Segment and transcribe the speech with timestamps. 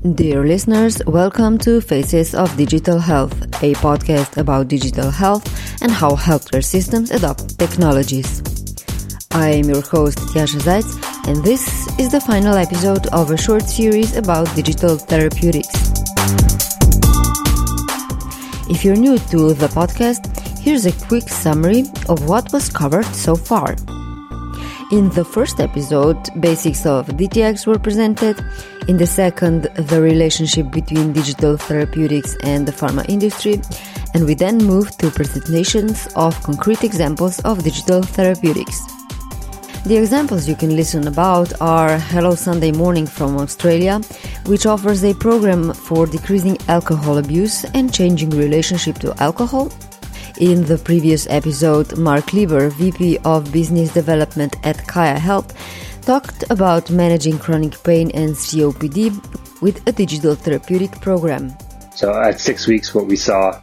[0.00, 5.44] Dear listeners, welcome to Faces of Digital Health, a podcast about digital health
[5.82, 8.40] and how healthcare systems adopt technologies.
[9.32, 11.68] I am your host, Tjaša Zajc, and this
[11.98, 15.68] is the final episode of a short series about digital therapeutics.
[18.70, 20.24] If you're new to the podcast,
[20.60, 23.76] here's a quick summary of what was covered so far.
[24.92, 28.42] In the first episode, basics of DTX were presented.
[28.88, 33.60] In the second, the relationship between digital therapeutics and the pharma industry.
[34.14, 38.80] And we then moved to presentations of concrete examples of digital therapeutics.
[39.84, 44.00] The examples you can listen about are Hello Sunday Morning from Australia,
[44.46, 49.70] which offers a program for decreasing alcohol abuse and changing relationship to alcohol,
[50.40, 55.54] in the previous episode, Mark Lieber, VP of Business Development at Kaia Health,
[56.02, 61.56] talked about managing chronic pain and COPD with a digital therapeutic program.
[61.94, 63.60] So, at six weeks, what we saw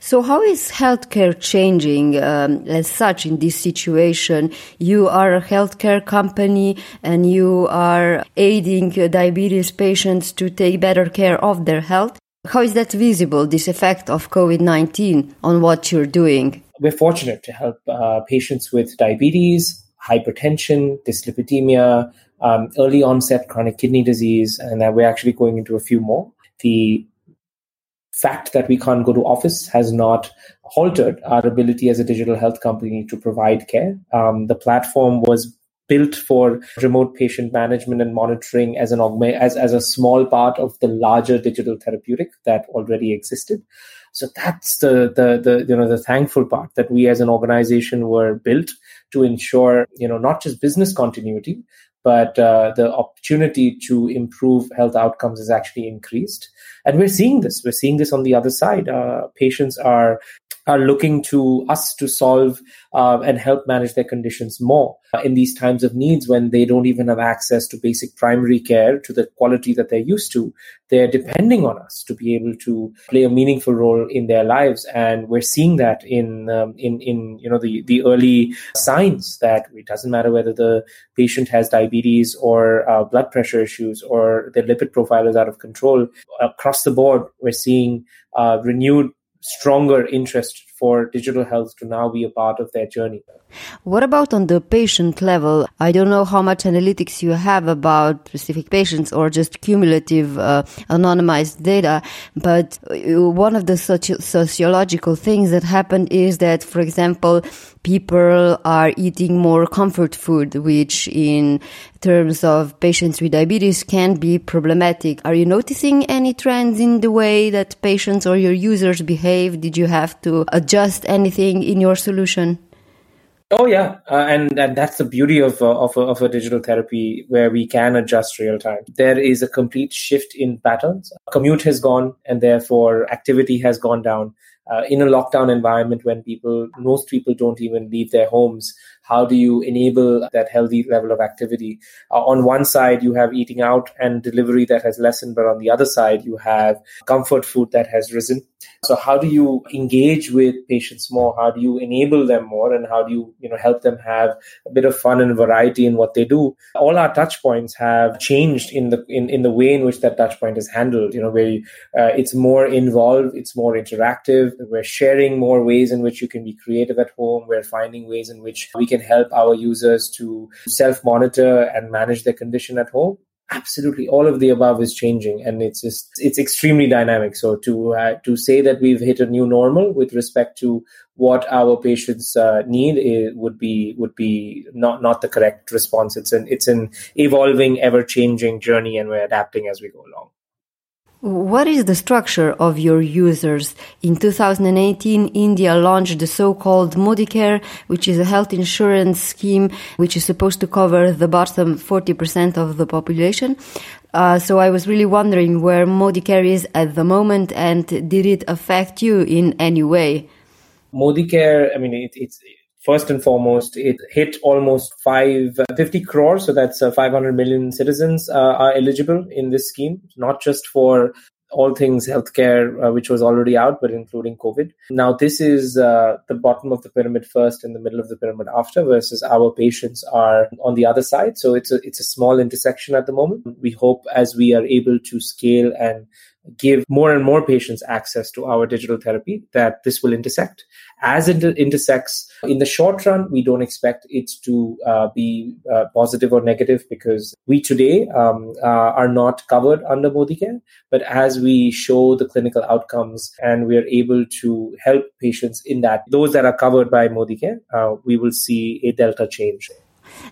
[0.00, 4.52] So, how is healthcare changing um, as such in this situation?
[4.78, 11.42] You are a healthcare company and you are aiding diabetes patients to take better care
[11.44, 12.18] of their health.
[12.46, 16.62] How is that visible, this effect of COVID 19 on what you're doing?
[16.80, 24.02] We're fortunate to help uh, patients with diabetes, hypertension, dyslipidemia, um, early onset chronic kidney
[24.02, 26.32] disease, and we're actually going into a few more.
[26.60, 27.06] The
[28.20, 30.30] fact that we can't go to office has not
[30.62, 33.96] halted our ability as a digital health company to provide care.
[34.12, 35.54] Um, the platform was
[35.88, 40.78] built for remote patient management and monitoring as an as, as a small part of
[40.80, 43.62] the larger digital therapeutic that already existed.
[44.12, 48.08] So that's the, the, the, you know, the thankful part that we as an organization
[48.08, 48.70] were built
[49.12, 51.62] to ensure, you know, not just business continuity,
[52.04, 56.48] but uh, the opportunity to improve health outcomes is actually increased.
[56.88, 57.60] And we're seeing this.
[57.62, 58.88] We're seeing this on the other side.
[58.88, 60.20] Uh, patients are
[60.68, 62.60] are looking to us to solve
[62.92, 66.64] uh, and help manage their conditions more uh, in these times of needs when they
[66.66, 70.52] don't even have access to basic primary care to the quality that they're used to.
[70.90, 74.86] They're depending on us to be able to play a meaningful role in their lives,
[74.94, 79.66] and we're seeing that in um, in in you know the the early signs that
[79.74, 80.84] it doesn't matter whether the
[81.14, 85.58] patient has diabetes or uh, blood pressure issues or their lipid profile is out of
[85.58, 86.06] control
[86.40, 87.22] across the board.
[87.40, 88.04] We're seeing
[88.36, 89.10] uh, renewed
[89.40, 93.22] stronger interest for digital health to now be a part of their journey.
[93.84, 95.66] What about on the patient level?
[95.80, 100.64] I don't know how much analytics you have about specific patients or just cumulative uh,
[100.90, 102.02] anonymized data,
[102.36, 107.42] but uh, one of the soci- sociological things that happened is that, for example,
[107.82, 111.60] people are eating more comfort food, which in
[112.00, 115.20] terms of patients with diabetes can be problematic.
[115.24, 119.60] Are you noticing any trends in the way that patients or your users behave?
[119.60, 122.58] Did you have to adjust anything in your solution?
[123.50, 126.58] Oh yeah, uh, and and that's the beauty of uh, of, a, of a digital
[126.58, 128.80] therapy where we can adjust real time.
[128.96, 131.10] There is a complete shift in patterns.
[131.32, 134.34] Commute has gone, and therefore activity has gone down.
[134.70, 138.74] Uh, in a lockdown environment, when people most people don't even leave their homes,
[139.08, 141.78] how do you enable that healthy level of activity?
[142.10, 145.58] Uh, on one side, you have eating out and delivery that has lessened, but on
[145.58, 146.76] the other side, you have
[147.06, 148.42] comfort food that has risen.
[148.84, 151.34] So how do you engage with patients more?
[151.36, 152.74] How do you enable them more?
[152.74, 154.30] And how do you, you know, help them have
[154.66, 156.56] a bit of fun and variety in what they do?
[156.74, 160.16] All our touch points have changed in the, in, in the way in which that
[160.16, 161.58] touch point is handled, you know, where
[161.98, 164.52] uh, it's more involved, it's more interactive.
[164.58, 167.46] We're sharing more ways in which you can be creative at home.
[167.46, 172.24] We're finding ways in which we can help our users to self monitor and manage
[172.24, 173.18] their condition at home.
[173.50, 174.06] Absolutely.
[174.08, 177.34] All of the above is changing and it's just it's extremely dynamic.
[177.34, 180.84] So to uh, to say that we've hit a new normal with respect to
[181.14, 186.14] what our patients uh, need it would be would be not not the correct response.
[186.14, 190.28] It's an it's an evolving ever changing journey and we're adapting as we go along
[191.20, 193.74] what is the structure of your users?
[194.02, 200.24] In 2018, India launched the so-called Modicare, which is a health insurance scheme which is
[200.24, 203.56] supposed to cover the bottom 40% of the population.
[204.14, 208.44] Uh, so I was really wondering where Modicare is at the moment and did it
[208.46, 210.28] affect you in any way?
[210.94, 212.40] Modicare, I mean, it, it's
[212.88, 216.46] first and foremost, it hit almost 550 crores.
[216.46, 221.12] So that's uh, 500 million citizens uh, are eligible in this scheme, not just for
[221.50, 224.72] all things healthcare, uh, which was already out, but including COVID.
[224.90, 228.16] Now, this is uh, the bottom of the pyramid first and the middle of the
[228.16, 231.36] pyramid after, versus our patients are on the other side.
[231.36, 233.58] So it's a, it's a small intersection at the moment.
[233.60, 236.06] We hope as we are able to scale and
[236.56, 240.64] give more and more patients access to our digital therapy that this will intersect.
[241.02, 245.84] As it intersects in the short run, we don't expect it to uh, be uh,
[245.94, 250.60] positive or negative because we today um, uh, are not covered under Modicare.
[250.90, 255.82] But as we show the clinical outcomes and we are able to help patients in
[255.82, 259.70] that, those that are covered by Modicare, uh, we will see a delta change.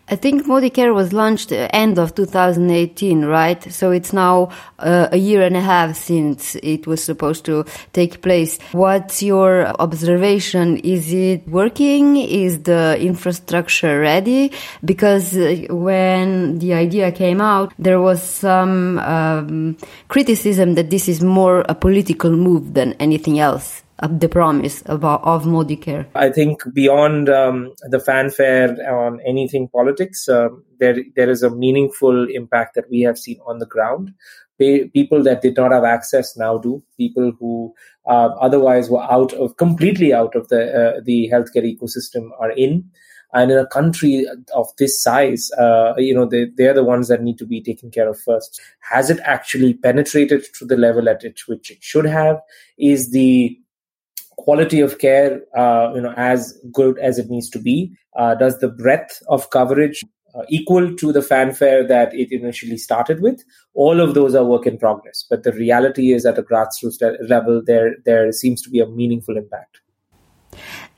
[0.09, 3.61] I think Modicare was launched end of 2018, right?
[3.73, 8.23] So it's now uh, a year and a half since it was supposed to take
[8.23, 8.59] place.
[8.71, 10.77] What's your observation?
[10.79, 12.19] Is it working?
[12.19, 14.53] Is the infrastructure ready?
[14.85, 19.77] Because uh, when the idea came out, there was some um,
[20.07, 25.45] criticism that this is more a political move than anything else the promise about of
[25.45, 26.07] Modicare?
[26.15, 32.29] I think beyond um, the fanfare on anything politics, um, there there is a meaningful
[32.29, 34.13] impact that we have seen on the ground.
[34.59, 36.83] People that did not have access now do.
[36.97, 37.75] People who
[38.07, 42.91] uh, otherwise were out of completely out of the uh, the healthcare ecosystem are in.
[43.33, 44.25] And in a country
[44.55, 47.91] of this size, uh, you know, they, they're the ones that need to be taken
[47.91, 48.61] care of first.
[48.81, 52.41] Has it actually penetrated to the level at which it should have?
[52.79, 53.59] Is the
[54.47, 57.93] quality of care, uh, you know, as good as it needs to be?
[58.17, 60.05] Uh, does the breadth of coverage
[60.37, 63.43] uh, equal to the fanfare that it initially started with?
[63.75, 67.61] All of those are work in progress, but the reality is at a grassroots level,
[67.67, 69.81] there there seems to be a meaningful impact.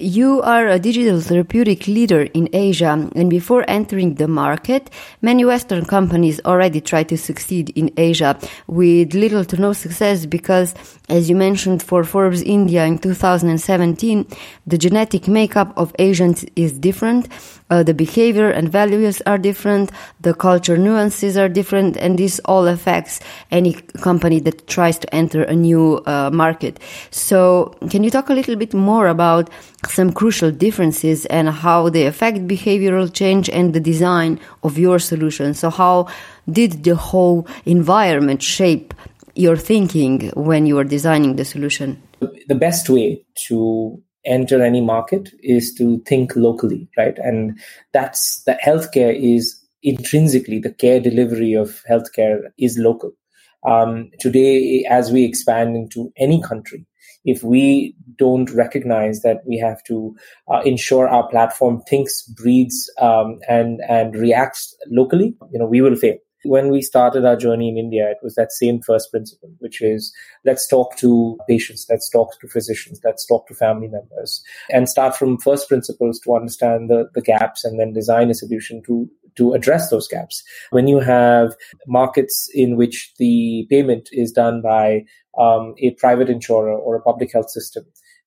[0.01, 4.91] You are a digital therapeutic leader in Asia, and before entering the market,
[5.23, 8.39] many Western companies already tried to succeed in Asia
[8.69, 10.73] with little to no success because,
[11.09, 14.25] as you mentioned for Forbes India in 2017,
[14.69, 17.27] the genetic makeup of Asians is different,
[17.71, 19.91] uh, the behavior and values are different,
[20.21, 23.19] the culture nuances are different, and this all affects
[23.51, 26.79] any company that tries to enter a new uh, market.
[27.11, 29.51] So, can you talk a little bit more about
[29.91, 35.55] some crucial differences and how they affect behavioral change and the design of your solution.
[35.55, 36.09] So, how
[36.51, 38.95] did the whole environment shape
[39.35, 42.03] your thinking when you were designing the solution?
[42.21, 47.17] The best way to enter any market is to think locally, right?
[47.19, 47.59] And
[47.93, 53.13] that's the healthcare is intrinsically the care delivery of healthcare is local.
[53.67, 56.87] Um, today, as we expand into any country,
[57.25, 60.17] if we don't recognize that we have to
[60.49, 65.97] uh, ensure our platform thinks, breathes, um, and and reacts locally, you know, we will
[65.97, 66.17] fail.
[66.45, 70.13] When we started our journey in India, it was that same first principle, which is
[70.45, 75.17] let's talk to patients, let's talk to physicians, let's talk to family members, and start
[75.17, 79.55] from first principles to understand the, the gaps and then design a solution to to
[79.55, 80.43] address those gaps.
[80.71, 81.55] When you have
[81.87, 85.05] markets in which the payment is done by
[85.39, 87.85] um, a private insurer or a public health system,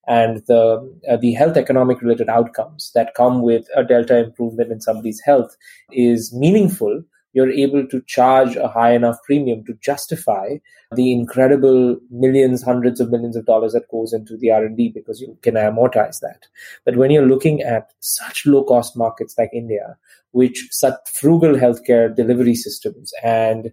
[0.08, 0.64] and the
[1.10, 5.56] uh, the health economic related outcomes that come with a delta improvement in somebody's health
[5.92, 7.04] is meaningful
[7.34, 10.58] you're able to charge a high enough premium to justify
[10.96, 15.38] the incredible millions hundreds of millions of dollars that goes into the r&d because you
[15.42, 16.48] can amortize that.
[16.86, 19.98] But when you're looking at such low cost markets like india
[20.32, 23.72] which such frugal healthcare delivery systems and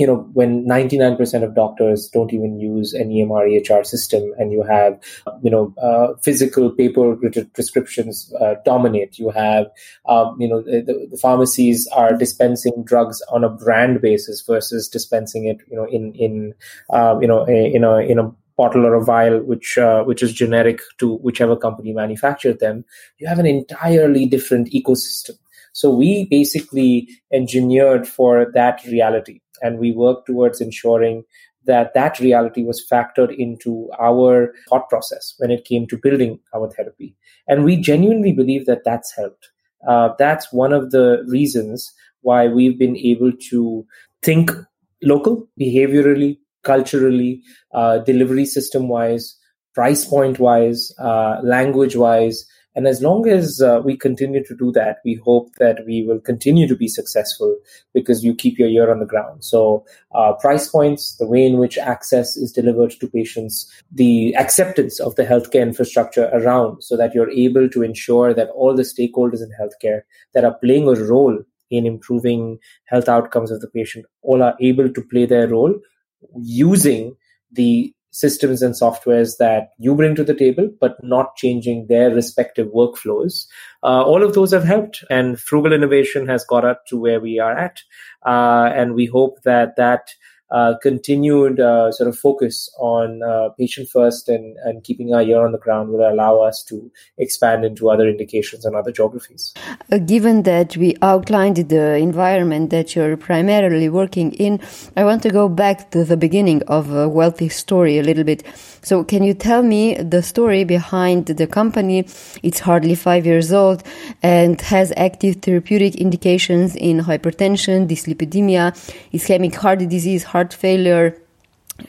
[0.00, 4.62] you know, when 99% of doctors don't even use an EMR EHR system and you
[4.62, 4.98] have,
[5.42, 7.16] you know, uh, physical paper
[7.52, 9.66] prescriptions uh, dominate, you have,
[10.08, 10.80] um, you know, the,
[11.10, 16.14] the, pharmacies are dispensing drugs on a brand basis versus dispensing it, you know, in,
[16.14, 16.54] in,
[16.94, 20.22] uh, you know, a, in a, in a bottle or a vial, which, uh, which
[20.22, 22.86] is generic to whichever company manufactured them,
[23.18, 25.36] you have an entirely different ecosystem.
[25.72, 31.24] So we basically engineered for that reality and we worked towards ensuring
[31.66, 36.70] that that reality was factored into our thought process when it came to building our
[36.70, 37.14] therapy.
[37.46, 39.50] And we genuinely believe that that's helped.
[39.86, 43.86] Uh, that's one of the reasons why we've been able to
[44.22, 44.50] think
[45.02, 49.36] local, behaviorally, culturally, uh, delivery system wise,
[49.74, 52.46] price point wise, uh, language wise,
[52.76, 56.20] and as long as uh, we continue to do that, we hope that we will
[56.20, 57.56] continue to be successful
[57.92, 59.44] because you keep your ear on the ground.
[59.44, 59.84] So,
[60.14, 65.16] uh, price points, the way in which access is delivered to patients, the acceptance of
[65.16, 69.50] the healthcare infrastructure around so that you're able to ensure that all the stakeholders in
[69.60, 70.02] healthcare
[70.34, 71.38] that are playing a role
[71.70, 75.74] in improving health outcomes of the patient all are able to play their role
[76.36, 77.14] using
[77.52, 82.68] the systems and softwares that you bring to the table, but not changing their respective
[82.68, 83.46] workflows.
[83.82, 87.38] Uh, all of those have helped, and frugal innovation has got us to where we
[87.38, 87.80] are at.
[88.26, 90.10] Uh, and we hope that that
[90.50, 95.44] uh, continued uh, sort of focus on uh, patient first and, and keeping our ear
[95.44, 99.54] on the ground will allow us to expand into other indications and other geographies.
[99.92, 104.60] Uh, given that we outlined the environment that you're primarily working in,
[104.96, 108.42] I want to go back to the beginning of a Wellthy story a little bit.
[108.82, 112.06] So, can you tell me the story behind the company?
[112.42, 113.82] It's hardly five years old
[114.22, 118.72] and has active therapeutic indications in hypertension, dyslipidemia,
[119.12, 121.14] ischemic heart disease, heart heart failure,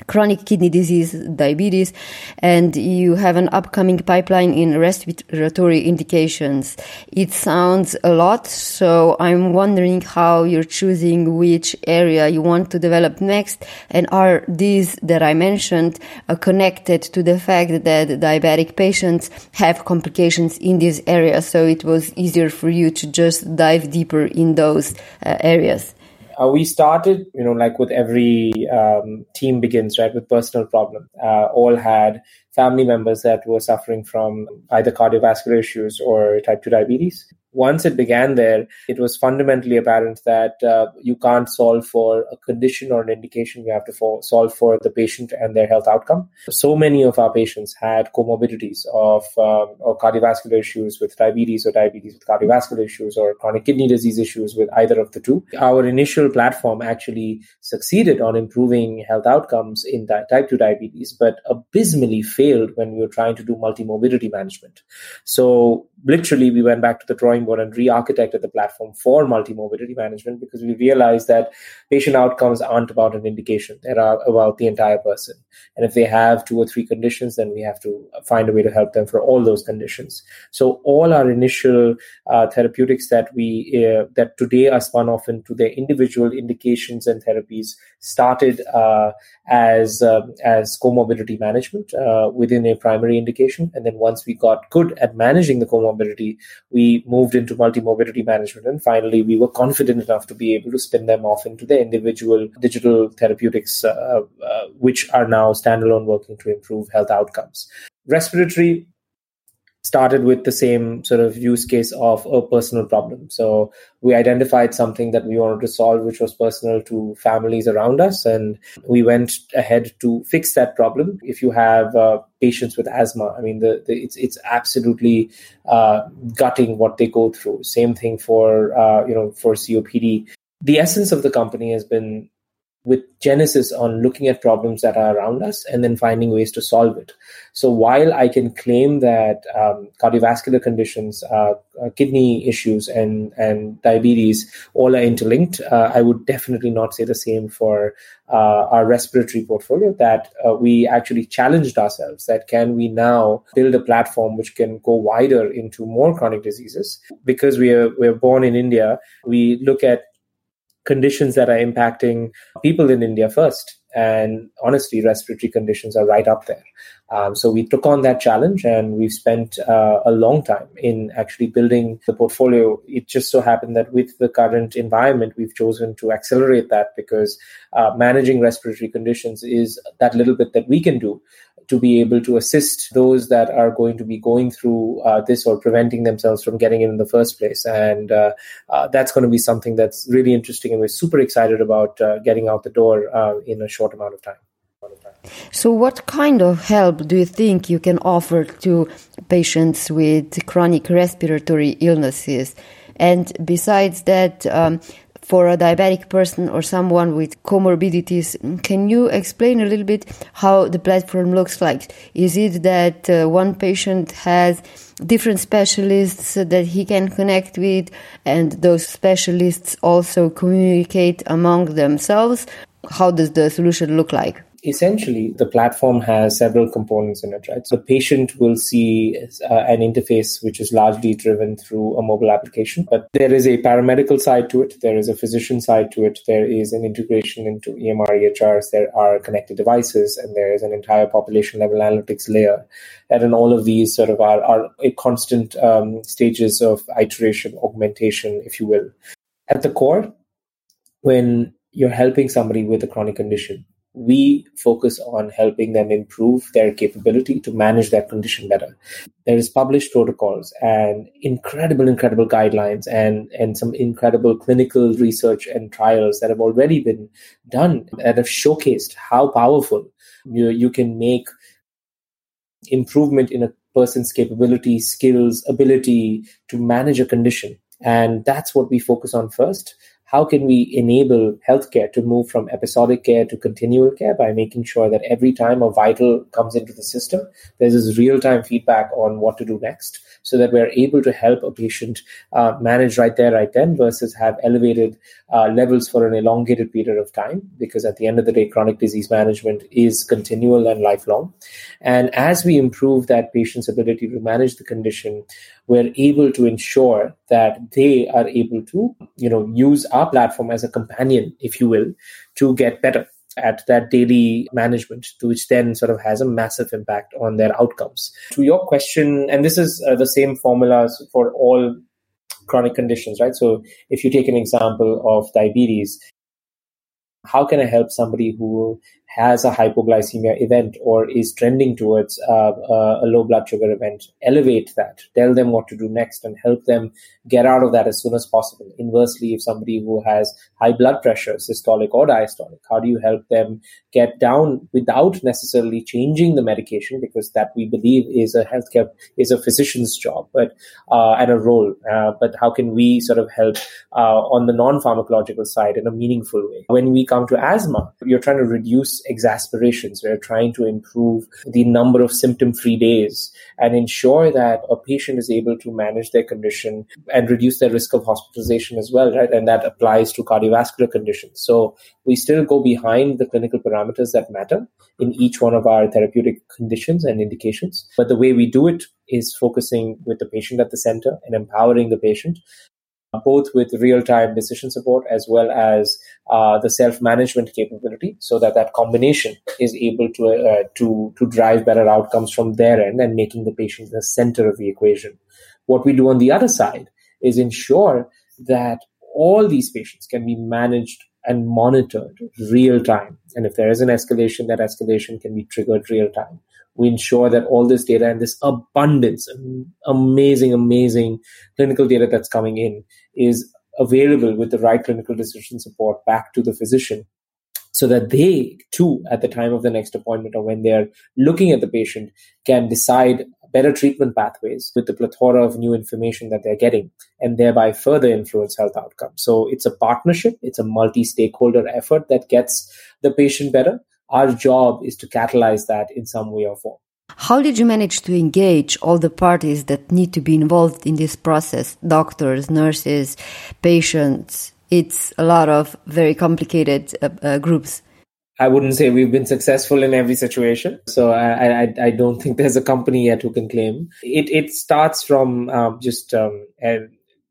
[0.08, 1.94] chronic kidney disease, diabetes,
[2.40, 6.76] and you have an upcoming pipeline in respiratory indications.
[7.12, 12.80] It sounds a lot, so I'm wondering how you're choosing which area you want to
[12.80, 18.76] develop next, and are these that I mentioned uh, connected to the fact that diabetic
[18.76, 23.92] patients have complications in these areas, so it was easier for you to just dive
[23.92, 24.94] deeper in those
[25.26, 25.96] uh, areas?
[26.42, 31.10] Uh, we started, you know, like with every um, team begins, right, with personal problem.
[31.22, 32.22] Uh, all had
[32.56, 37.32] family members that were suffering from either cardiovascular issues or type 2 diabetes.
[37.54, 42.38] Once it began there, it was fundamentally apparent that uh, you can't solve for a
[42.38, 43.66] condition or an indication.
[43.66, 46.30] You have to for, solve for the patient and their health outcome.
[46.50, 51.72] So many of our patients had comorbidities of um, or cardiovascular issues with diabetes or
[51.72, 55.44] diabetes with cardiovascular issues or chronic kidney disease issues with either of the two.
[55.60, 61.38] Our initial platform actually succeeded on improving health outcomes in di- type 2 diabetes, but
[61.46, 64.82] abysmally failed when we were trying to do multimorbidity management.
[65.24, 69.96] So literally we went back to the drawing board and re-architected the platform for multimorbidity
[69.96, 71.52] management because we realized that
[71.90, 73.80] patient outcomes aren't about an indication.
[73.84, 75.36] They're about the entire person.
[75.76, 78.64] And if they have two or three conditions then we have to find a way
[78.64, 80.24] to help them for all those conditions.
[80.52, 81.96] So all our initial
[82.28, 87.24] uh, therapeutics that we uh, that today are spun off into their individual indications and
[87.24, 89.12] therapies started uh,
[89.48, 93.72] as um, as comorbidity management uh, within a primary indication.
[93.74, 96.38] And then once we got good at managing the comorbidity comorbidity,
[96.70, 98.68] we moved into multi-morbidity management.
[98.68, 101.80] And finally, we were confident enough to be able to spin them off into the
[101.80, 107.68] individual digital therapeutics, uh, uh, which are now standalone working to improve health outcomes.
[108.08, 108.88] Respiratory
[109.84, 113.30] started with the same sort of use case of a personal problem.
[113.30, 118.00] So we identified something that we wanted to solve, which was personal to families around
[118.00, 118.26] us.
[118.26, 121.20] And we went ahead to fix that problem.
[121.24, 125.32] If you have uh, patients with asthma, I mean, the, the, it's, it's absolutely
[125.66, 126.02] uh,
[126.36, 127.64] gutting what they go through.
[127.64, 130.28] Same thing for, uh, you know, for COPD.
[130.64, 132.30] The essence of the company has been
[132.84, 136.62] with Genesis on looking at problems that are around us and then finding ways to
[136.62, 137.12] solve it.
[137.54, 143.80] So while I can claim that um, cardiovascular conditions, uh, uh, kidney issues, and and
[143.84, 147.94] diabetes all are interlinked, uh, I would definitely not say the same for
[148.30, 149.94] uh, our respiratory portfolio.
[149.94, 154.80] That uh, we actually challenged ourselves that can we now build a platform which can
[154.80, 158.98] go wider into more chronic diseases because we are we're born in India.
[159.26, 160.06] We look at
[160.94, 162.32] conditions that are impacting
[162.62, 163.78] people in India first.
[163.94, 166.64] And honestly, respiratory conditions are right up there.
[167.12, 171.12] Um, so we took on that challenge and we've spent uh, a long time in
[171.18, 172.82] actually building the portfolio.
[172.88, 177.38] It just so happened that with the current environment, we've chosen to accelerate that because
[177.74, 181.22] uh, managing respiratory conditions is that little bit that we can do
[181.72, 185.46] to be able to assist those that are going to be going through uh, this
[185.46, 187.64] or preventing themselves from getting it in the first place.
[187.66, 188.34] And uh,
[188.68, 192.20] uh, that's going to be something that's really interesting, and we're super excited about uh,
[192.20, 194.42] getting out the door uh, in a short amount of time.
[195.52, 198.90] So, what kind of help do you think you can offer to
[199.30, 202.54] patients with chronic respiratory illnesses?
[202.98, 204.82] And besides that, um,
[205.32, 208.36] for a diabetic person or someone with comorbidities.
[208.64, 211.96] Can you explain a little bit how the platform looks like?
[212.14, 214.62] Is it that uh, one patient has
[215.06, 217.90] different specialists that he can connect with,
[218.26, 222.46] and those specialists also communicate among themselves?
[222.90, 224.44] How does the solution look like?
[224.64, 227.66] Essentially the platform has several components in it right?
[227.66, 229.18] So the patient will see
[229.50, 233.62] uh, an interface which is largely driven through a mobile application but there is a
[233.62, 237.48] paramedical side to it there is a physician side to it there is an integration
[237.48, 242.30] into emr ehrs there are connected devices and there is an entire population level analytics
[242.30, 242.66] layer.
[243.10, 248.42] And in all of these sort of are, are constant um, stages of iteration augmentation
[248.46, 248.90] if you will.
[249.48, 250.14] At the core
[251.02, 256.74] when you're helping somebody with a chronic condition we focus on helping them improve their
[256.74, 258.78] capability to manage that condition better.
[259.26, 265.72] There is published protocols and incredible, incredible guidelines and, and some incredible clinical research and
[265.72, 267.10] trials that have already been
[267.50, 269.92] done that have showcased how powerful
[270.26, 271.28] you, you can make
[272.68, 277.58] improvement in a person's capability, skills, ability to manage a condition.
[277.82, 279.76] And that's what we focus on first
[280.12, 284.66] how can we enable healthcare to move from episodic care to continual care by making
[284.66, 287.22] sure that every time a vital comes into the system,
[287.60, 291.12] there's this real time feedback on what to do next so that we're able to
[291.12, 292.00] help a patient
[292.34, 294.98] uh, manage right there, right then versus have elevated
[295.34, 297.42] uh, levels for an elongated period of time.
[297.58, 301.34] Because at the end of the day, chronic disease management is continual and lifelong.
[301.82, 305.24] And as we improve that patient's ability to manage the condition,
[305.68, 310.64] we're able to ensure that they are able to, you know, use our platform as
[310.64, 311.94] a companion, if you will,
[312.36, 316.70] to get better at that daily management, to which then sort of has a massive
[316.74, 318.12] impact on their outcomes.
[318.34, 321.76] To your question, and this is uh, the same formulas for all
[322.48, 323.36] chronic conditions, right?
[323.36, 326.00] So if you take an example of diabetes,
[327.26, 328.80] how can I help somebody who
[329.16, 334.06] has a hypoglycemia event or is trending towards uh, uh, a low blood sugar event,
[334.24, 336.92] elevate that, tell them what to do next, and help them
[337.28, 338.72] get out of that as soon as possible.
[338.78, 343.28] Inversely, if somebody who has high blood pressure, systolic or diastolic, how do you help
[343.30, 343.60] them
[343.92, 347.02] get down without necessarily changing the medication?
[347.02, 350.56] Because that we believe is a healthcare is a physician's job, but
[350.90, 351.76] uh, and a role.
[351.92, 353.58] Uh, but how can we sort of help
[353.92, 356.66] uh, on the non-pharmacological side in a meaningful way?
[356.68, 360.02] When we come to asthma, you're trying to reduce exacerbations.
[360.04, 365.20] We're trying to improve the number of symptom free days and ensure that a patient
[365.20, 369.32] is able to manage their condition and reduce their risk of hospitalization as well, right?
[369.32, 371.42] And that applies to cardiovascular conditions.
[371.42, 374.68] So we still go behind the clinical parameters that matter
[375.00, 377.88] in each one of our therapeutic conditions and indications.
[377.98, 381.36] But the way we do it is focusing with the patient at the center and
[381.36, 382.40] empowering the patient
[383.26, 385.98] both with real-time decision support as well as
[386.32, 391.66] uh, the self-management capability, so that that combination is able to uh, to to drive
[391.66, 395.18] better outcomes from their end and making the patient the center of the equation.
[395.66, 396.90] What we do on the other side
[397.22, 398.80] is ensure that
[399.14, 402.18] all these patients can be managed and monitored
[402.50, 403.18] real time.
[403.36, 406.40] And if there is an escalation, that escalation can be triggered real time
[406.76, 409.28] we ensure that all this data and this abundance,
[409.86, 411.20] amazing, amazing
[411.56, 412.84] clinical data that's coming in
[413.16, 417.06] is available with the right clinical decision support back to the physician
[417.74, 421.52] so that they too at the time of the next appointment or when they're looking
[421.52, 422.12] at the patient
[422.46, 426.90] can decide better treatment pathways with the plethora of new information that they're getting
[427.20, 429.22] and thereby further influence health outcomes.
[429.22, 430.38] So it's a partnership.
[430.42, 433.80] It's a multi-stakeholder effort that gets the patient better.
[434.10, 436.78] Our job is to catalyze that in some way or form.
[437.18, 440.96] How did you manage to engage all the parties that need to be involved in
[440.96, 441.78] this process?
[441.86, 443.18] Doctors, nurses,
[443.62, 444.54] patients.
[444.70, 447.82] It's a lot of very complicated uh, uh, groups.
[448.40, 450.80] I wouldn't say we've been successful in every situation.
[450.88, 453.90] So I, I, I don't think there's a company yet who can claim.
[454.02, 456.48] It, it starts from um, just um,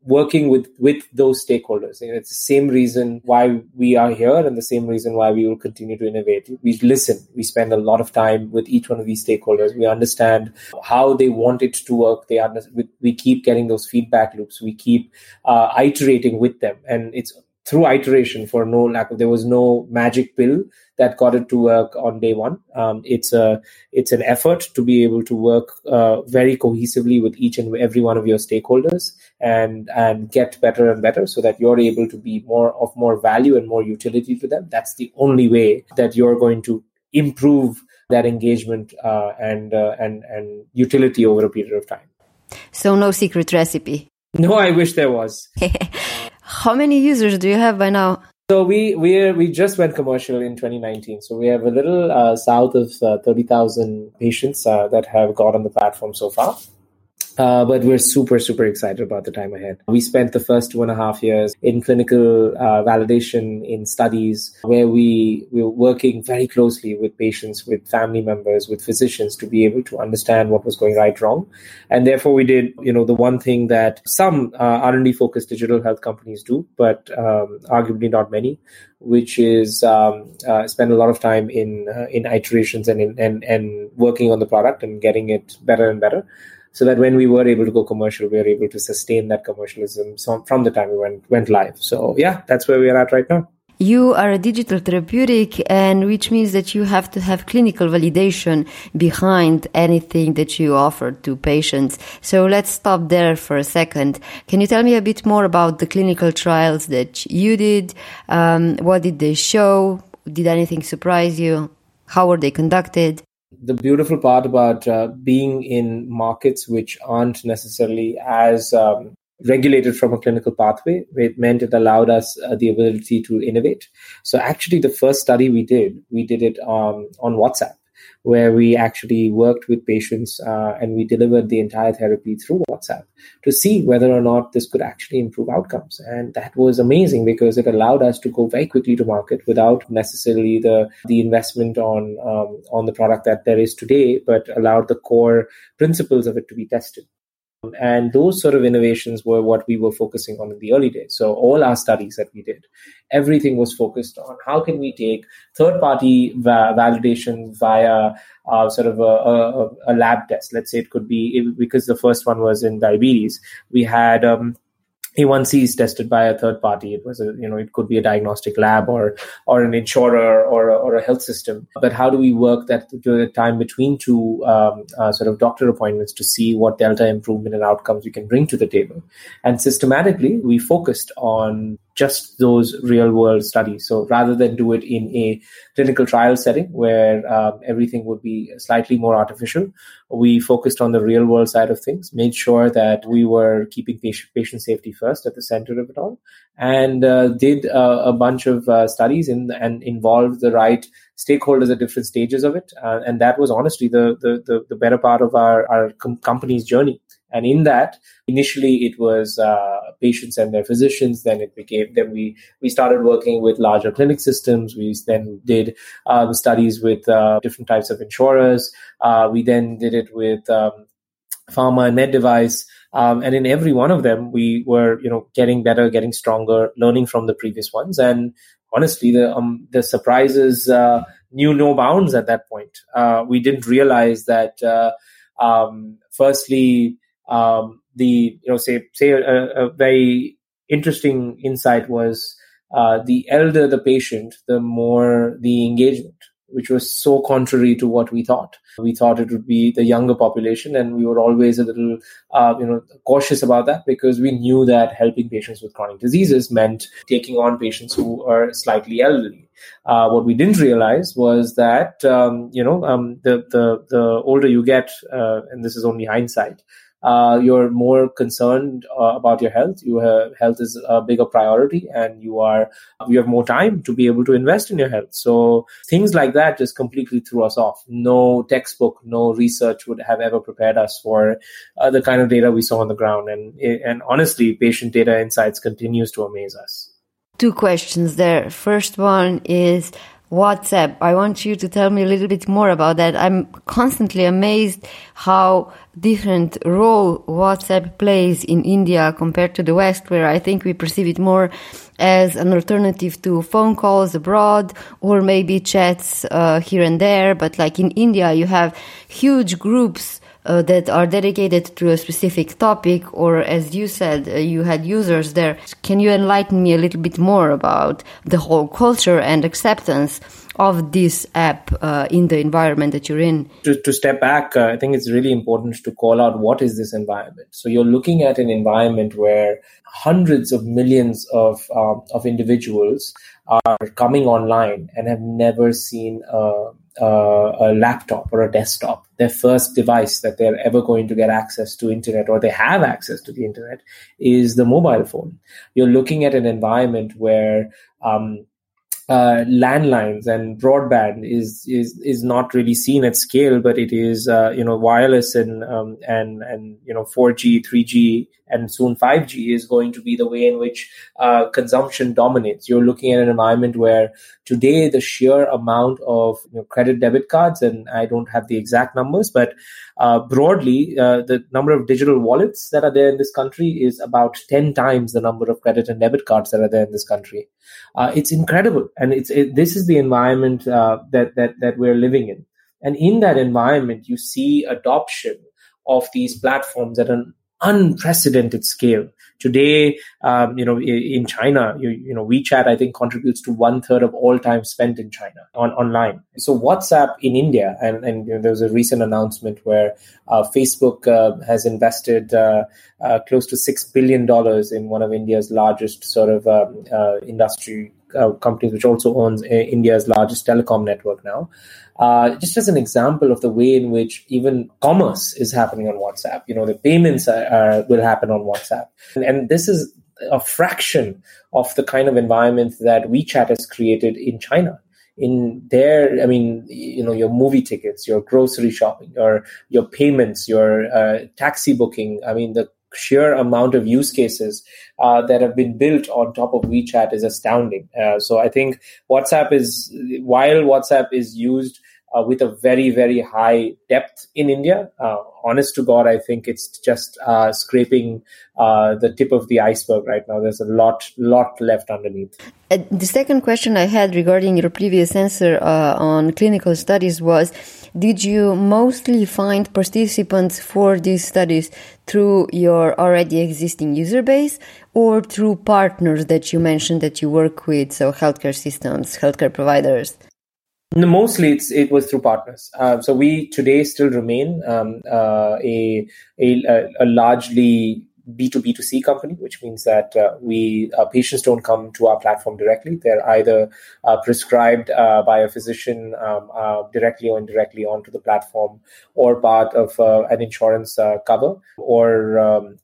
[0.03, 2.01] working with with those stakeholders.
[2.01, 5.47] Know, it's the same reason why we are here and the same reason why we
[5.47, 6.49] will continue to innovate.
[6.63, 7.19] We listen.
[7.35, 9.77] We spend a lot of time with each one of these stakeholders.
[9.77, 12.29] We understand how they want it to work.
[12.29, 12.55] They are,
[13.01, 14.61] we keep getting those feedback loops.
[14.63, 15.13] We keep
[15.45, 17.33] uh, iterating with them, and it's
[17.71, 20.65] through iteration for no lack of there was no magic pill
[20.99, 22.59] that got it to work on day one.
[22.75, 27.37] Um, it's a it's an effort to be able to work uh, very cohesively with
[27.37, 31.61] each and every one of your stakeholders and and get better and better so that
[31.61, 34.67] you're able to be more of more value and more utility to them.
[34.69, 40.25] That's the only way that you're going to improve that engagement uh, and uh, and
[40.25, 42.09] and utility over a period of time.
[42.73, 44.09] So no secret recipe.
[44.35, 45.49] No i wish there was
[46.51, 48.23] How many users do you have by now?
[48.51, 51.23] So we we we just went commercial in 2019.
[51.23, 55.55] So we have a little uh, south of uh, 30,000 patients uh, that have got
[55.55, 56.59] on the platform so far.
[57.39, 59.79] Uh, but we're super, super excited about the time ahead.
[59.87, 64.55] We spent the first two and a half years in clinical uh, validation in studies
[64.63, 69.47] where we, we were working very closely with patients, with family members, with physicians to
[69.47, 71.49] be able to understand what was going right wrong.
[71.89, 75.83] And therefore we did, you know, the one thing that some uh, R&D focused digital
[75.83, 78.59] health companies do, but um, arguably not many,
[78.99, 83.19] which is um, uh, spend a lot of time in uh, in iterations and in,
[83.19, 86.27] and and working on the product and getting it better and better
[86.73, 89.45] so that when we were able to go commercial, we were able to sustain that
[89.45, 91.77] commercialism from the time we went went live.
[91.79, 93.49] So yeah, that's where we are at right now.
[93.83, 98.69] You are a digital therapeutic, and which means that you have to have clinical validation
[98.95, 101.99] behind anything that you offer to patients.
[102.21, 104.21] So let's stop there for a second.
[104.49, 107.95] Can you tell me a bit more about the clinical trials that you did?
[108.29, 110.03] Um, what did they show?
[110.31, 111.71] Did anything surprise you?
[112.05, 113.23] How were they conducted?
[113.53, 119.15] The beautiful part about uh, being in markets which aren't necessarily as um,
[119.47, 123.89] regulated from a clinical pathway, it meant it allowed us uh, the ability to innovate.
[124.23, 127.75] So actually, the first study we did, we did it um, on WhatsApp
[128.23, 133.05] where we actually worked with patients uh, and we delivered the entire therapy through WhatsApp
[133.45, 136.01] to see whether or not this could actually improve outcomes.
[136.01, 139.91] And that was amazing because it allowed us to go very quickly to market without
[139.91, 144.89] necessarily the the investment on um, on the product that there is today, but allowed
[144.89, 147.05] the core principles of it to be tested.
[147.79, 151.15] And those sort of innovations were what we were focusing on in the early days.
[151.15, 152.67] So all our studies that we did,
[153.11, 155.27] everything was focused on how can we take
[155.59, 158.13] third-party va- validation via
[158.51, 160.55] uh, sort of a, a, a, lab test.
[160.55, 163.39] Let's say it could be because the first one was in diabetes.
[163.71, 164.57] We had um,
[165.21, 166.95] A1C is tested by a third party.
[166.95, 170.45] It was a, you know, it could be a diagnostic lab or, or an insurer
[170.45, 171.67] or, or a health system.
[171.81, 175.69] But how do we work that the time between two um, uh, sort of doctor
[175.69, 179.03] appointments to see what delta improvement and outcomes we can bring to the table?
[179.45, 183.87] And systematically, we focused on just those real world studies.
[183.87, 185.27] So rather than do it in a
[185.75, 189.67] clinical trial setting where um, everything would be slightly more artificial,
[190.09, 193.99] we focused on the real world side of things, made sure that we were keeping
[193.99, 196.19] patient, patient safety first at the center of it all,
[196.57, 200.87] and uh, did uh, a bunch of uh, studies in, and involved the right
[201.19, 202.73] stakeholders at different stages of it.
[202.83, 206.17] Uh, and that was honestly the, the, the, the, better part of our, our com-
[206.17, 207.01] company's journey.
[207.33, 211.23] And in that, initially it was uh, patients and their physicians.
[211.23, 214.77] Then it became, then we, we started working with larger clinic systems.
[214.77, 218.73] We then did um, studies with uh, different types of insurers.
[219.01, 220.87] Uh, we then did it with um,
[221.51, 222.67] pharma and med device.
[222.93, 226.71] Um, and in every one of them, we were, you know, getting better, getting stronger,
[226.77, 227.99] learning from the previous ones.
[227.99, 228.35] And
[228.75, 232.79] honestly, the um, the surprises uh, knew no bounds at that point.
[232.95, 234.63] Uh, we didn't realize that.
[234.63, 234.93] Uh,
[235.41, 240.37] um, firstly, um, the you know say say a, a very
[240.69, 242.37] interesting insight was
[242.73, 246.15] uh, the elder the patient, the more the engagement,
[246.47, 248.57] which was so contrary to what we thought.
[248.79, 251.99] We thought it would be the younger population, and we were always a little
[252.33, 256.51] uh, you know cautious about that because we knew that helping patients with chronic diseases
[256.51, 259.49] meant taking on patients who are slightly elderly.
[259.85, 264.47] Uh, what we didn't realize was that um, you know um, the the the older
[264.47, 266.63] you get, uh, and this is only hindsight,
[267.03, 269.83] uh, you're more concerned uh, about your health.
[269.83, 272.71] Your health is a bigger priority, and you are
[273.09, 275.15] you have more time to be able to invest in your health.
[275.15, 277.83] So things like that just completely threw us off.
[277.89, 281.37] No textbook, no research would have ever prepared us for
[281.81, 283.29] uh, the kind of data we saw on the ground.
[283.29, 286.93] And and honestly, patient data insights continues to amaze us.
[287.39, 288.51] Two questions there.
[288.51, 289.93] First one is
[290.31, 290.97] WhatsApp.
[291.01, 293.17] I want you to tell me a little bit more about that.
[293.17, 300.29] I'm constantly amazed how different role WhatsApp plays in India compared to the West, where
[300.29, 301.51] I think we perceive it more
[301.99, 307.35] as an alternative to phone calls abroad or maybe chats uh, here and there.
[307.35, 308.77] But like in India, you have
[309.09, 314.37] huge groups uh, that are dedicated to a specific topic, or as you said, uh,
[314.37, 315.59] you had users there.
[315.83, 320.21] Can you enlighten me a little bit more about the whole culture and acceptance
[320.57, 323.51] of this app uh, in the environment that you're in?
[323.65, 326.77] To, to step back, uh, I think it's really important to call out what is
[326.77, 327.49] this environment.
[327.51, 333.13] So you're looking at an environment where hundreds of millions of um, of individuals
[333.47, 339.07] are coming online and have never seen a, a, a, laptop or a desktop.
[339.19, 342.83] Their first device that they're ever going to get access to internet or they have
[342.83, 343.81] access to the internet
[344.19, 345.39] is the mobile phone.
[345.75, 347.71] You're looking at an environment where
[348.03, 348.47] um,
[349.11, 354.29] uh, landlines and broadband is is is not really seen at scale, but it is
[354.29, 359.53] uh, you know wireless and um, and and you know 4G, 3G, and soon 5G
[359.53, 362.69] is going to be the way in which uh, consumption dominates.
[362.69, 364.13] You're looking at an environment where
[364.45, 368.57] today the sheer amount of you know, credit debit cards, and I don't have the
[368.57, 369.55] exact numbers, but
[369.99, 374.01] uh, broadly uh, the number of digital wallets that are there in this country is
[374.01, 377.07] about 10 times the number of credit and debit cards that are there in this
[377.07, 377.49] country.
[377.95, 381.97] Uh, it's incredible and it's it, this is the environment uh, that that that we're
[381.97, 382.47] living in
[382.83, 385.37] and in that environment you see adoption
[385.89, 389.09] of these platforms at an unprecedented scale
[389.41, 393.81] Today, um, you know, in China, you, you know, WeChat, I think contributes to one
[393.81, 396.21] third of all time spent in China on online.
[396.37, 399.97] So WhatsApp in India, and, and you know, there was a recent announcement where
[400.29, 402.65] uh, Facebook uh, has invested uh,
[403.03, 404.29] uh close to $6 billion
[404.73, 409.43] in one of India's largest sort of um, uh, industry uh, companies, which also owns
[409.43, 411.49] India's largest telecom network now.
[411.99, 415.95] Uh, just as an example of the way in which even commerce is happening on
[415.95, 416.43] WhatsApp.
[416.47, 418.87] You know, the payments are, are, will happen on WhatsApp.
[419.15, 419.93] And, and this is
[420.31, 424.81] a fraction of the kind of environment that WeChat has created in China
[425.19, 430.49] in there i mean you know your movie tickets your grocery shopping your your payments
[430.49, 434.63] your uh, taxi booking i mean the sheer amount of use cases
[434.99, 437.89] uh, that have been built on top of WeChat is astounding.
[438.01, 441.81] Uh, so I think WhatsApp is while WhatsApp is used
[442.17, 444.91] uh, with a very, very high depth in India.
[444.99, 448.23] Uh, honest to God, I think it's just uh, scraping
[448.59, 450.41] uh, the tip of the iceberg right now.
[450.41, 452.37] There's a lot, lot left underneath.
[452.71, 457.53] Uh, the second question I had regarding your previous answer uh, on clinical studies was
[457.99, 461.71] Did you mostly find participants for these studies
[462.07, 464.59] through your already existing user base
[464.95, 470.17] or through partners that you mentioned that you work with, so healthcare systems, healthcare providers?
[470.97, 472.71] Mostly it's, it was through partners.
[472.77, 476.09] Uh, so we today still remain um, uh, a,
[476.41, 478.05] a, a largely
[478.37, 482.97] B2B2C company, which means that uh, we uh, patients don't come to our platform directly.
[482.97, 483.71] They're either
[484.03, 488.81] uh, prescribed uh, by a physician um, uh, directly or indirectly onto the platform,
[489.15, 492.79] or part of uh, an insurance cover, or um,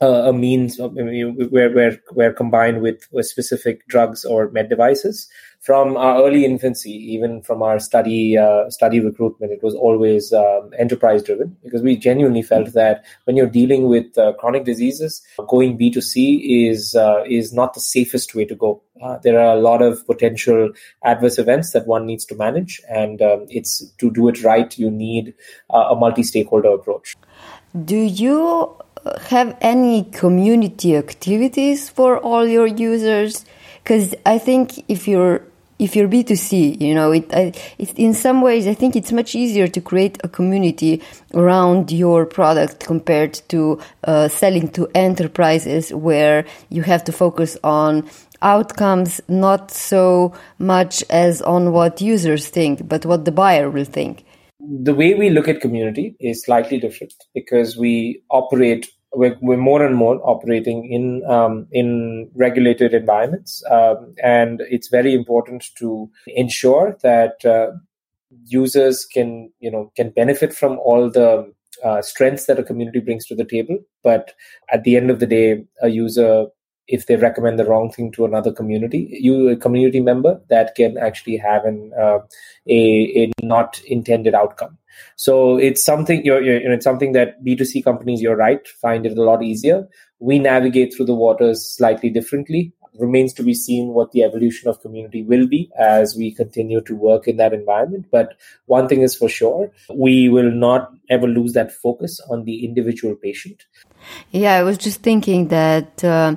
[0.00, 5.28] a means of, where, where, where combined with, with specific drugs or med devices
[5.60, 10.70] from our early infancy, even from our study uh, study recruitment, it was always um,
[10.78, 15.78] enterprise driven because we genuinely felt that when you're dealing with uh, chronic diseases, going
[15.78, 18.82] B2C is uh, is not the safest way to go.
[19.02, 20.70] Uh, there are a lot of potential
[21.04, 24.90] adverse events that one needs to manage, and um, it's to do it right, you
[24.90, 25.34] need
[25.68, 27.16] uh, a multi-stakeholder approach.
[27.84, 28.74] Do you
[29.28, 33.44] have any community activities for all your users?
[33.82, 35.42] Because I think if you're
[35.80, 39.66] if you're B2C, you know, it, I, in some ways, I think it's much easier
[39.66, 41.02] to create a community
[41.34, 48.08] around your product compared to uh, selling to enterprises where you have to focus on
[48.42, 54.24] outcomes, not so much as on what users think, but what the buyer will think.
[54.84, 59.84] The way we look at community is slightly different because we operate we're, we're more
[59.84, 66.96] and more operating in um, in regulated environments, um, and it's very important to ensure
[67.02, 67.72] that uh,
[68.46, 71.52] users can you know can benefit from all the
[71.84, 73.78] uh, strengths that a community brings to the table.
[74.04, 74.32] But
[74.72, 76.46] at the end of the day, a user
[76.90, 80.98] if they recommend the wrong thing to another community, you a community member, that can
[80.98, 82.18] actually have an uh,
[82.68, 82.80] a,
[83.22, 84.76] a not intended outcome.
[85.16, 89.06] So it's something you're, you're, you know, it's something that B2C companies, you're right, find
[89.06, 89.88] it a lot easier.
[90.18, 92.72] We navigate through the waters slightly differently.
[92.98, 96.96] Remains to be seen what the evolution of community will be as we continue to
[96.96, 98.06] work in that environment.
[98.10, 98.34] But
[98.66, 103.14] one thing is for sure, we will not ever lose that focus on the individual
[103.14, 103.64] patient.
[104.32, 106.02] Yeah, I was just thinking that.
[106.02, 106.36] Uh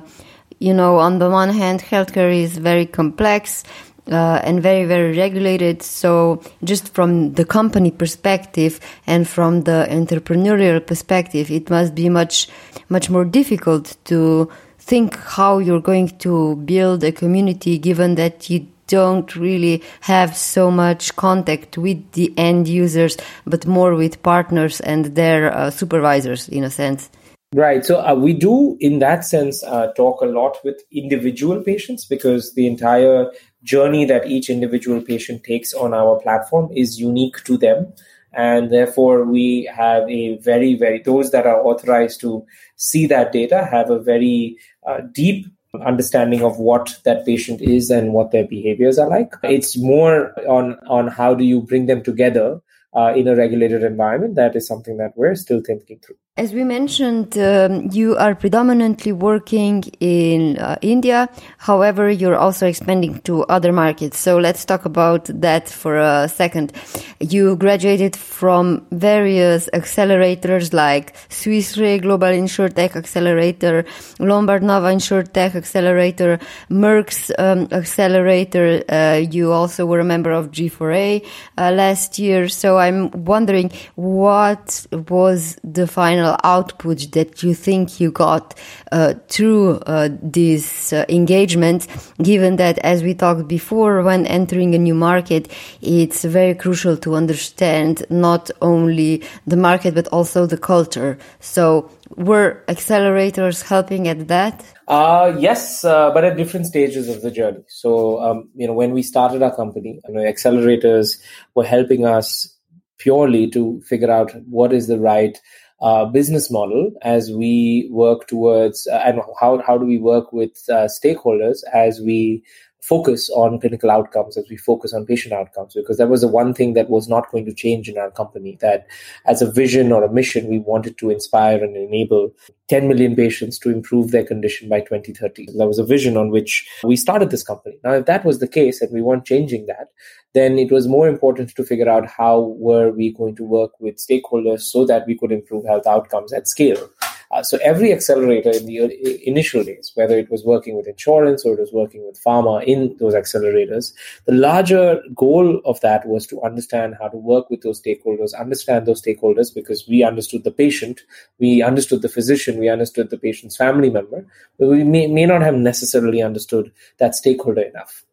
[0.64, 3.64] you know, on the one hand, healthcare is very complex
[4.10, 5.82] uh, and very, very regulated.
[5.82, 12.48] So, just from the company perspective and from the entrepreneurial perspective, it must be much,
[12.88, 18.66] much more difficult to think how you're going to build a community given that you
[18.86, 25.14] don't really have so much contact with the end users, but more with partners and
[25.14, 27.10] their uh, supervisors in a sense.
[27.54, 27.86] Right.
[27.86, 32.52] So uh, we do, in that sense, uh, talk a lot with individual patients because
[32.54, 33.30] the entire
[33.62, 37.92] journey that each individual patient takes on our platform is unique to them.
[38.32, 43.64] And therefore, we have a very, very, those that are authorized to see that data
[43.70, 45.46] have a very uh, deep
[45.86, 49.32] understanding of what that patient is and what their behaviors are like.
[49.44, 52.60] It's more on, on how do you bring them together
[52.96, 54.34] uh, in a regulated environment.
[54.34, 56.16] That is something that we're still thinking through.
[56.36, 61.28] As we mentioned, um, you are predominantly working in uh, India.
[61.58, 64.18] However, you're also expanding to other markets.
[64.18, 66.72] So let's talk about that for a second.
[67.20, 73.84] You graduated from various accelerators like Swiss Re Global InsurTech Accelerator,
[74.18, 78.82] Lombard Nova InsurTech Accelerator, Merck's um, Accelerator.
[78.88, 81.24] Uh, you also were a member of G4A
[81.58, 82.48] uh, last year.
[82.48, 88.54] So I'm wondering what was the final final output that you think you got
[88.92, 91.86] uh, through uh, this uh, engagement,
[92.22, 97.14] given that, as we talked before, when entering a new market, it's very crucial to
[97.14, 101.18] understand not only the market but also the culture.
[101.40, 104.64] So, were accelerators helping at that?
[104.86, 107.64] Uh, yes, uh, but at different stages of the journey.
[107.68, 111.18] So, um, you know, when we started our company, you know, accelerators
[111.54, 112.54] were helping us
[112.98, 115.38] purely to figure out what is the right
[115.84, 120.64] uh, business model as we work towards uh, and how, how do we work with
[120.70, 122.42] uh, stakeholders as we
[122.88, 126.52] focus on clinical outcomes, as we focus on patient outcomes, because that was the one
[126.52, 128.58] thing that was not going to change in our company.
[128.60, 128.86] That
[129.24, 132.30] as a vision or a mission, we wanted to inspire and enable
[132.68, 135.46] 10 million patients to improve their condition by 2030.
[135.56, 137.78] That was a vision on which we started this company.
[137.84, 139.88] Now, if that was the case and we weren't changing that,
[140.34, 143.96] then it was more important to figure out how were we going to work with
[143.96, 146.90] stakeholders so that we could improve health outcomes at scale.
[147.34, 151.54] Uh, so every accelerator in the initial days, whether it was working with insurance or
[151.54, 153.92] it was working with pharma in those accelerators,
[154.26, 158.86] the larger goal of that was to understand how to work with those stakeholders, understand
[158.86, 161.00] those stakeholders because we understood the patient,
[161.40, 164.24] we understood the physician, we understood the patient's family member,
[164.56, 168.04] but we may, may not have necessarily understood that stakeholder enough.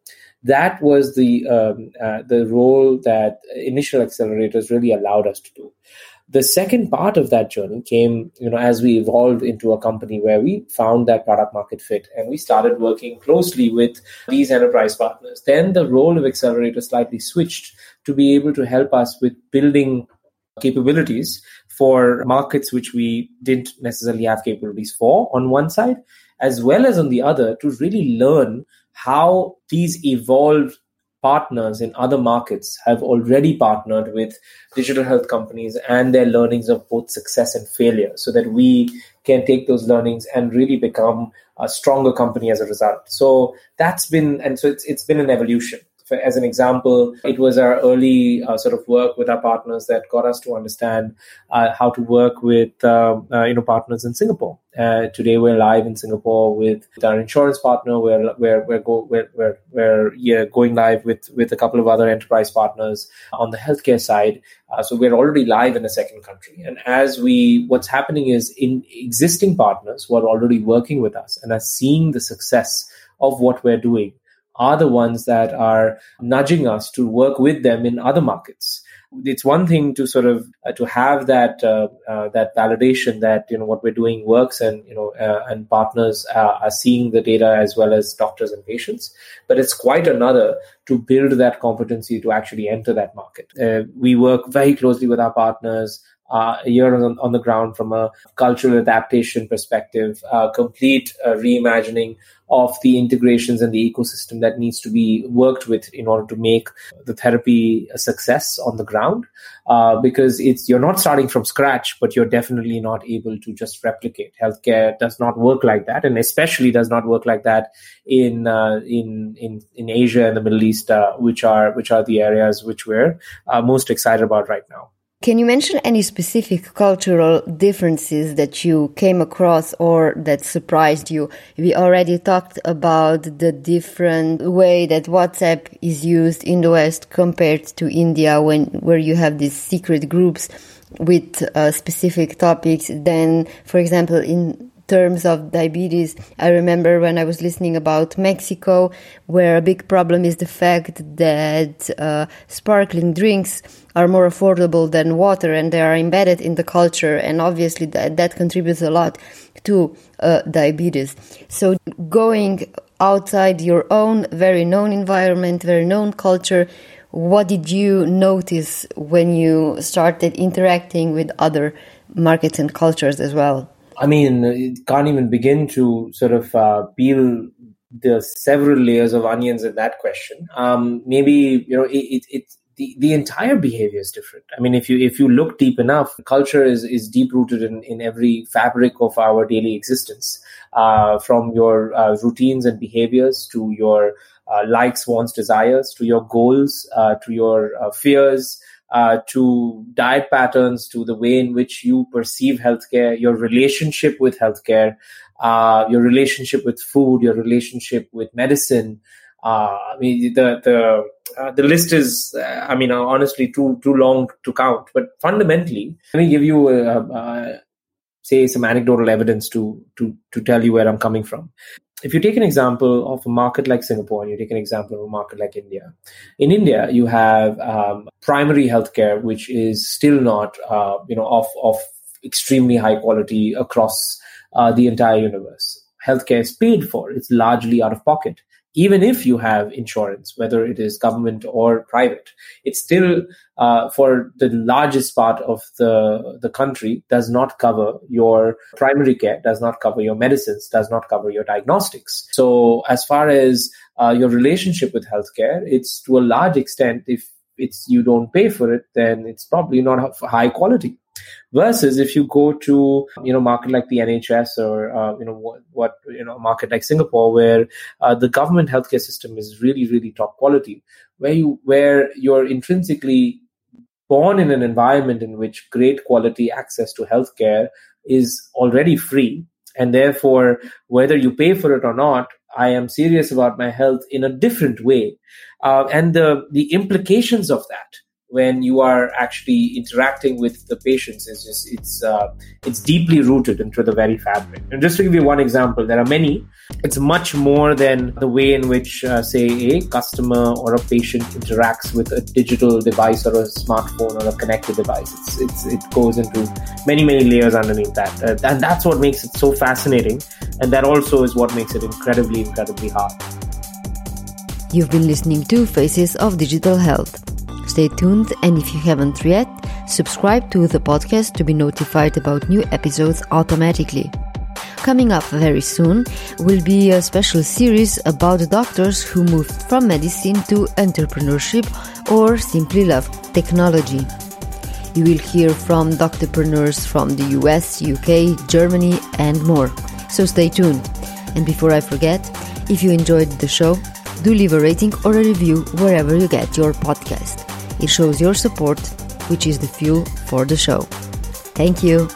[0.44, 5.72] That was the um, uh, the role that initial accelerators really allowed us to do
[6.28, 10.20] the second part of that journey came you know as we evolved into a company
[10.20, 14.96] where we found that product market fit and we started working closely with these enterprise
[14.96, 15.42] partners.
[15.46, 20.06] Then the role of accelerator slightly switched to be able to help us with building
[20.60, 25.96] capabilities for markets which we didn't necessarily have capabilities for on one side
[26.40, 30.76] as well as on the other to really learn how these evolved
[31.22, 34.36] partners in other markets have already partnered with
[34.74, 38.90] digital health companies and their learnings of both success and failure so that we
[39.24, 43.00] can take those learnings and really become a stronger company as a result.
[43.06, 45.80] So that's been and so it's, it's been an evolution
[46.12, 50.08] as an example, it was our early uh, sort of work with our partners that
[50.10, 51.14] got us to understand
[51.50, 54.58] uh, how to work with uh, uh you know partners in Singapore.
[54.78, 57.98] Uh, today, we're live in Singapore with, with our insurance partner.
[58.00, 61.88] We're we're we're, go, we're, we're, we're yeah, going live with with a couple of
[61.88, 64.40] other enterprise partners on the healthcare side.
[64.72, 66.62] Uh, so we're already live in a second country.
[66.62, 71.38] And as we, what's happening is in existing partners who are already working with us
[71.42, 72.90] and are seeing the success
[73.20, 74.14] of what we're doing
[74.56, 78.82] are the ones that are nudging us to work with them in other markets.
[79.24, 83.44] It's one thing to sort of uh, to have that uh, uh, that validation that
[83.50, 87.20] you know what we're doing works and you know uh, and partners are seeing the
[87.20, 89.14] data as well as doctors and patients.
[89.48, 93.52] But it's quite another to build that competency to actually enter that market.
[93.60, 97.92] Uh, we work very closely with our partners uh, here on, on, the ground from
[97.92, 102.16] a cultural adaptation perspective, uh, complete uh, reimagining
[102.48, 106.40] of the integrations and the ecosystem that needs to be worked with in order to
[106.40, 106.68] make
[107.04, 109.26] the therapy a success on the ground.
[109.66, 113.84] Uh, because it's you're not starting from scratch, but you're definitely not able to just
[113.84, 114.32] replicate.
[114.42, 117.72] Healthcare does not work like that, and especially does not work like that
[118.06, 122.02] in uh, in in in Asia and the Middle East, uh, which are which are
[122.02, 123.18] the areas which we're
[123.62, 124.88] most excited about right now.
[125.22, 131.30] Can you mention any specific cultural differences that you came across or that surprised you?
[131.56, 137.68] We already talked about the different way that WhatsApp is used in the West compared
[137.76, 140.48] to India when where you have these secret groups
[140.98, 142.90] with uh, specific topics.
[142.92, 146.14] Then, for example, in terms of diabetes.
[146.38, 148.90] I remember when I was listening about Mexico,
[149.26, 153.62] where a big problem is the fact that uh, sparkling drinks
[153.96, 158.18] are more affordable than water and they are embedded in the culture, and obviously that,
[158.18, 159.16] that contributes a lot
[159.64, 161.16] to uh, diabetes.
[161.48, 161.76] So,
[162.10, 162.54] going
[163.00, 166.68] outside your own very known environment, very known culture,
[167.12, 171.74] what did you notice when you started interacting with other
[172.14, 173.71] markets and cultures as well?
[174.02, 177.48] I mean, it can't even begin to sort of uh, peel
[178.00, 180.48] the several layers of onions in that question.
[180.56, 184.44] Um, maybe you know it, it, it the, the entire behavior is different.
[184.56, 187.82] I mean, if you if you look deep enough, culture is is deep rooted in,
[187.84, 190.42] in every fabric of our daily existence,
[190.72, 194.14] uh, from your uh, routines and behaviors to your
[194.48, 198.60] uh, likes, wants, desires, to your goals, uh, to your uh, fears,
[198.92, 204.38] uh, to diet patterns, to the way in which you perceive healthcare, your relationship with
[204.38, 204.96] healthcare,
[205.40, 209.00] uh, your relationship with food, your relationship with medicine.
[209.42, 211.04] Uh, I mean, the the
[211.40, 214.88] uh, the list is, uh, I mean, honestly, too too long to count.
[214.94, 217.60] But fundamentally, let me give you, a, a,
[218.20, 221.50] say, some anecdotal evidence to to to tell you where I'm coming from
[222.02, 224.96] if you take an example of a market like Singapore and you take an example
[224.98, 225.92] of a market like India,
[226.38, 231.46] in India you have um, primary healthcare, which is still not uh, you know of
[231.62, 231.76] of
[232.24, 234.20] extremely high quality across
[234.54, 235.84] uh, the entire universe.
[236.06, 238.40] Healthcare is paid for; it's largely out of pocket
[238.74, 242.30] even if you have insurance, whether it is government or private,
[242.64, 243.22] it still
[243.58, 249.40] uh, for the largest part of the the country does not cover your primary care,
[249.44, 252.26] does not cover your medicines, does not cover your diagnostics.
[252.32, 253.70] So as far as
[254.00, 255.62] uh, your relationship with healthcare.
[255.66, 259.82] It's to a large extent, if it's you don't pay for it, then it's probably
[259.82, 260.96] not high quality.
[261.52, 265.34] Versus if you go to you know market like the NHS or uh, you know
[265.34, 267.68] what, what, you know market like Singapore where
[268.00, 270.82] uh, the government healthcare system is really really top quality,
[271.18, 273.40] where you where you're intrinsically
[274.08, 277.68] born in an environment in which great quality access to healthcare
[278.04, 279.44] is already free.
[279.76, 284.02] And therefore whether you pay for it or not i am serious about my health
[284.10, 285.16] in a different way.
[285.62, 288.02] Uh, and the the implications of that
[288.32, 292.32] when you are actually interacting with the patients is just it's uh,
[292.64, 294.62] it's deeply rooted into the very fabric.
[294.70, 296.46] And just to give you one example, there are many.
[296.82, 301.24] It's much more than the way in which, uh, say, a customer or a patient
[301.40, 305.12] interacts with a digital device or a smartphone or a connected device.
[305.12, 306.40] It's, it's it goes into
[306.86, 310.22] many many layers underneath that, uh, and that's what makes it so fascinating.
[310.60, 313.12] And that also is what makes it incredibly incredibly hard.
[314.72, 317.31] You've been listening to Faces of Digital Health.
[317.72, 319.48] Stay tuned, and if you haven't yet,
[319.88, 324.10] subscribe to the podcast to be notified about new episodes automatically.
[324.76, 326.04] Coming up very soon
[326.40, 331.64] will be a special series about doctors who moved from medicine to entrepreneurship
[332.12, 334.04] or simply love technology.
[334.94, 339.72] You will hear from doctorpreneurs from the US, UK, Germany, and more.
[340.10, 340.90] So stay tuned.
[341.34, 342.20] And before I forget,
[342.68, 343.78] if you enjoyed the show,
[344.22, 347.48] do leave a rating or a review wherever you get your podcast.
[347.82, 348.78] It shows your support,
[349.28, 350.82] which is the fuel for the show.
[351.54, 352.08] Thank you.